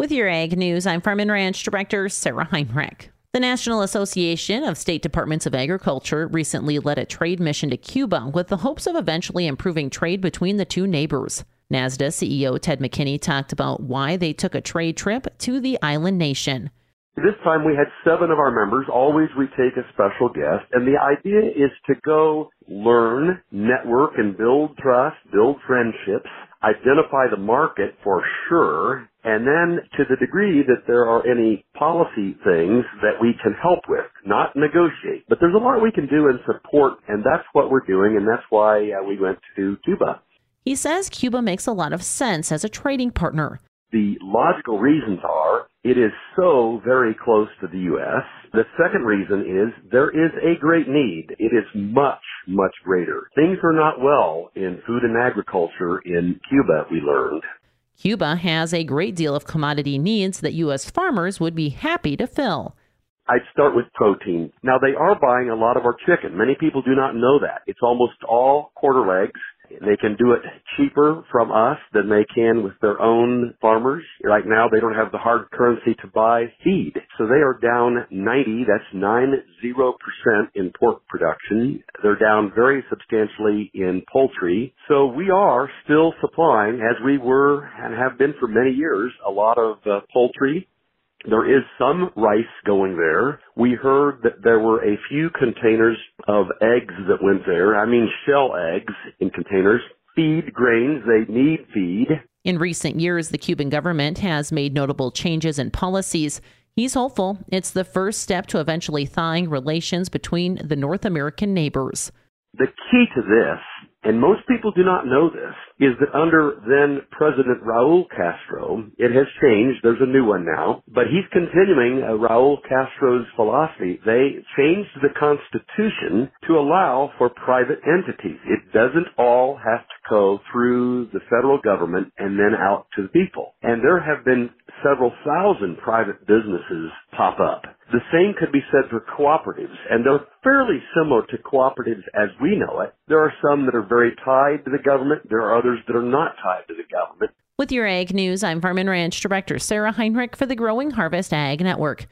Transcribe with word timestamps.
With 0.00 0.12
your 0.12 0.30
Ag 0.30 0.56
News, 0.56 0.86
I'm 0.86 1.02
Farm 1.02 1.20
and 1.20 1.30
Ranch 1.30 1.62
Director 1.62 2.08
Sarah 2.08 2.48
Heinrich. 2.50 3.10
The 3.34 3.38
National 3.38 3.82
Association 3.82 4.64
of 4.64 4.78
State 4.78 5.02
Departments 5.02 5.44
of 5.44 5.54
Agriculture 5.54 6.26
recently 6.28 6.78
led 6.78 6.96
a 6.96 7.04
trade 7.04 7.38
mission 7.38 7.68
to 7.68 7.76
Cuba 7.76 8.30
with 8.32 8.48
the 8.48 8.56
hopes 8.56 8.86
of 8.86 8.96
eventually 8.96 9.46
improving 9.46 9.90
trade 9.90 10.22
between 10.22 10.56
the 10.56 10.64
two 10.64 10.86
neighbors. 10.86 11.44
NASDA 11.70 12.08
CEO 12.08 12.58
Ted 12.58 12.80
McKinney 12.80 13.20
talked 13.20 13.52
about 13.52 13.82
why 13.82 14.16
they 14.16 14.32
took 14.32 14.54
a 14.54 14.62
trade 14.62 14.96
trip 14.96 15.26
to 15.40 15.60
the 15.60 15.78
island 15.82 16.16
nation. 16.16 16.70
This 17.16 17.36
time 17.44 17.66
we 17.66 17.74
had 17.74 17.92
seven 18.02 18.30
of 18.30 18.38
our 18.38 18.50
members. 18.50 18.86
Always 18.90 19.28
we 19.36 19.48
take 19.48 19.76
a 19.76 19.86
special 19.92 20.30
guest. 20.30 20.64
And 20.72 20.88
the 20.88 20.98
idea 20.98 21.40
is 21.50 21.72
to 21.88 21.94
go 22.06 22.48
learn, 22.66 23.42
network, 23.52 24.12
and 24.16 24.34
build 24.34 24.78
trust, 24.78 25.18
build 25.30 25.58
friendships, 25.66 26.30
identify 26.62 27.26
the 27.30 27.40
market 27.40 27.96
for 28.04 28.22
sure, 28.48 29.08
and 29.24 29.46
then 29.46 29.80
to 29.96 30.04
the 30.08 30.16
degree 30.16 30.62
that 30.62 30.84
there 30.86 31.06
are 31.06 31.26
any 31.26 31.64
policy 31.74 32.36
things 32.44 32.84
that 33.02 33.20
we 33.20 33.34
can 33.42 33.54
help 33.60 33.80
with, 33.88 34.06
not 34.26 34.54
negotiate. 34.56 35.24
But 35.28 35.38
there's 35.40 35.54
a 35.54 35.58
lot 35.58 35.82
we 35.82 35.92
can 35.92 36.06
do 36.06 36.28
and 36.28 36.38
support, 36.46 36.94
and 37.08 37.24
that's 37.24 37.46
what 37.52 37.70
we're 37.70 37.86
doing, 37.86 38.16
and 38.16 38.26
that's 38.26 38.44
why 38.50 38.90
uh, 38.92 39.02
we 39.06 39.18
went 39.18 39.38
to 39.56 39.76
Cuba. 39.84 40.20
He 40.64 40.74
says 40.74 41.08
Cuba 41.08 41.40
makes 41.40 41.66
a 41.66 41.72
lot 41.72 41.92
of 41.92 42.02
sense 42.02 42.52
as 42.52 42.64
a 42.64 42.68
trading 42.68 43.10
partner. 43.10 43.60
The 43.92 44.18
logical 44.20 44.78
reasons 44.78 45.20
are 45.24 45.66
it 45.82 45.96
is 45.96 46.12
so 46.36 46.80
very 46.84 47.14
close 47.14 47.48
to 47.60 47.66
the 47.66 47.78
U.S. 47.78 48.22
The 48.52 48.64
second 48.82 49.04
reason 49.04 49.40
is 49.40 49.90
there 49.90 50.10
is 50.10 50.30
a 50.42 50.60
great 50.60 50.88
need. 50.88 51.28
It 51.38 51.52
is 51.54 51.64
much, 51.74 52.20
much 52.46 52.74
greater. 52.84 53.30
Things 53.34 53.58
are 53.62 53.72
not 53.72 54.00
well 54.00 54.50
in 54.54 54.82
food 54.86 55.04
and 55.04 55.16
agriculture 55.16 56.00
in 56.04 56.38
Cuba, 56.48 56.86
we 56.90 57.00
learned. 57.00 57.42
Cuba 57.98 58.36
has 58.36 58.74
a 58.74 58.84
great 58.84 59.14
deal 59.16 59.34
of 59.34 59.46
commodity 59.46 59.98
needs 59.98 60.40
that 60.40 60.52
U.S. 60.54 60.88
farmers 60.88 61.40
would 61.40 61.54
be 61.54 61.70
happy 61.70 62.16
to 62.16 62.26
fill. 62.26 62.76
I'd 63.28 63.46
start 63.52 63.76
with 63.76 63.86
protein. 63.94 64.52
Now 64.62 64.78
they 64.78 64.94
are 64.98 65.18
buying 65.18 65.50
a 65.50 65.54
lot 65.54 65.76
of 65.76 65.84
our 65.84 65.96
chicken. 66.06 66.36
Many 66.36 66.56
people 66.58 66.82
do 66.82 66.94
not 66.94 67.14
know 67.14 67.38
that. 67.40 67.62
It's 67.66 67.80
almost 67.82 68.14
all 68.28 68.72
quarter 68.74 69.06
legs. 69.06 69.38
They 69.80 69.96
can 69.96 70.16
do 70.16 70.32
it 70.32 70.42
cheaper 70.76 71.24
from 71.30 71.52
us 71.52 71.78
than 71.92 72.08
they 72.08 72.24
can 72.34 72.62
with 72.64 72.74
their 72.80 73.00
own 73.00 73.54
farmers. 73.60 74.04
Right 74.24 74.44
now 74.46 74.68
they 74.68 74.80
don't 74.80 74.94
have 74.94 75.12
the 75.12 75.18
hard 75.18 75.50
currency 75.52 75.94
to 76.02 76.08
buy 76.08 76.46
feed. 76.64 76.94
So 77.18 77.26
they 77.26 77.42
are 77.42 77.58
down 77.60 78.06
90, 78.10 78.64
that's 78.66 78.94
90% 78.94 79.34
in 80.54 80.72
pork 80.78 81.06
production. 81.08 81.82
They're 82.02 82.18
down 82.18 82.52
very 82.54 82.84
substantially 82.90 83.70
in 83.74 84.02
poultry. 84.12 84.74
So 84.88 85.06
we 85.06 85.30
are 85.30 85.70
still 85.84 86.14
supplying, 86.20 86.76
as 86.76 86.96
we 87.04 87.18
were 87.18 87.64
and 87.64 87.94
have 87.94 88.18
been 88.18 88.34
for 88.40 88.48
many 88.48 88.72
years, 88.72 89.12
a 89.26 89.30
lot 89.30 89.58
of 89.58 89.78
uh, 89.86 90.00
poultry 90.12 90.68
there 91.28 91.44
is 91.44 91.62
some 91.78 92.10
rice 92.16 92.44
going 92.64 92.96
there. 92.96 93.40
We 93.56 93.74
heard 93.74 94.20
that 94.22 94.42
there 94.42 94.58
were 94.58 94.82
a 94.82 94.98
few 95.08 95.30
containers 95.30 95.98
of 96.26 96.46
eggs 96.62 96.94
that 97.08 97.22
went 97.22 97.42
there. 97.46 97.76
I 97.78 97.86
mean 97.86 98.08
shell 98.26 98.54
eggs 98.56 98.94
in 99.18 99.30
containers. 99.30 99.82
Feed 100.16 100.52
grains, 100.52 101.02
they 101.06 101.32
need 101.32 101.66
feed. 101.72 102.08
In 102.44 102.58
recent 102.58 102.98
years, 102.98 103.28
the 103.28 103.38
Cuban 103.38 103.68
government 103.68 104.18
has 104.18 104.50
made 104.50 104.74
notable 104.74 105.10
changes 105.10 105.58
in 105.58 105.70
policies. 105.70 106.40
He's 106.74 106.94
hopeful 106.94 107.38
it's 107.48 107.70
the 107.70 107.84
first 107.84 108.22
step 108.22 108.46
to 108.48 108.60
eventually 108.60 109.04
thawing 109.04 109.50
relations 109.50 110.08
between 110.08 110.58
the 110.66 110.76
North 110.76 111.04
American 111.04 111.52
neighbors. 111.52 112.10
The 112.54 112.66
key 112.90 113.04
to 113.14 113.22
this 113.22 113.60
and 114.02 114.20
most 114.20 114.46
people 114.48 114.72
do 114.72 114.84
not 114.84 115.06
know 115.06 115.28
this, 115.30 115.54
is 115.78 115.94
that 116.00 116.16
under 116.16 116.54
then 116.66 117.02
President 117.10 117.62
Raul 117.62 118.04
Castro, 118.08 118.88
it 118.98 119.12
has 119.12 119.26
changed. 119.42 119.80
There's 119.82 120.00
a 120.00 120.06
new 120.06 120.24
one 120.24 120.46
now, 120.46 120.82
but 120.88 121.04
he's 121.08 121.28
continuing 121.32 122.02
uh, 122.02 122.16
Raul 122.16 122.56
Castro's 122.62 123.26
philosophy. 123.36 124.00
They 124.06 124.40
changed 124.56 124.90
the 125.02 125.12
Constitution 125.18 126.30
to 126.46 126.58
allow 126.58 127.12
for 127.18 127.28
private 127.28 127.80
entities. 127.84 128.40
It 128.46 128.72
doesn't 128.72 129.08
all 129.18 129.56
have 129.56 129.80
to 129.80 129.94
go 130.08 130.40
through 130.50 131.08
the 131.12 131.20
federal 131.28 131.60
government 131.60 132.12
and 132.18 132.38
then 132.38 132.54
out 132.58 132.86
to 132.96 133.02
the 133.02 133.08
people. 133.08 133.54
And 133.62 133.82
there 133.82 134.00
have 134.00 134.24
been 134.24 134.50
several 134.82 135.12
thousand 135.26 135.78
private 135.78 136.20
businesses 136.26 136.90
pop 137.16 137.38
up. 137.38 137.62
The 137.92 138.00
same 138.12 138.34
could 138.38 138.52
be 138.52 138.62
said 138.70 138.88
for 138.88 139.00
cooperatives, 139.00 139.74
and 139.90 140.06
they're 140.06 140.24
fairly 140.44 140.80
similar 140.94 141.26
to 141.26 141.38
cooperatives 141.38 142.04
as 142.14 142.28
we 142.40 142.56
know 142.56 142.80
it. 142.80 142.94
There 143.08 143.18
are 143.18 143.32
some 143.42 143.66
that 143.66 143.74
are 143.74 143.82
very 143.82 144.12
tied 144.24 144.64
to 144.64 144.70
the 144.70 144.82
government. 144.82 145.28
There 145.28 145.40
are 145.40 145.58
others 145.58 145.80
that 145.86 145.96
are 145.96 146.02
not 146.02 146.36
tied 146.42 146.68
to 146.68 146.74
the 146.74 146.84
government. 146.88 147.32
With 147.58 147.72
your 147.72 147.86
Ag 147.86 148.14
News, 148.14 148.44
I'm 148.44 148.60
Farm 148.60 148.78
and 148.78 148.88
Ranch 148.88 149.20
Director 149.20 149.58
Sarah 149.58 149.92
Heinrich 149.92 150.36
for 150.36 150.46
the 150.46 150.54
Growing 150.54 150.92
Harvest 150.92 151.34
Ag 151.34 151.60
Network. 151.60 152.06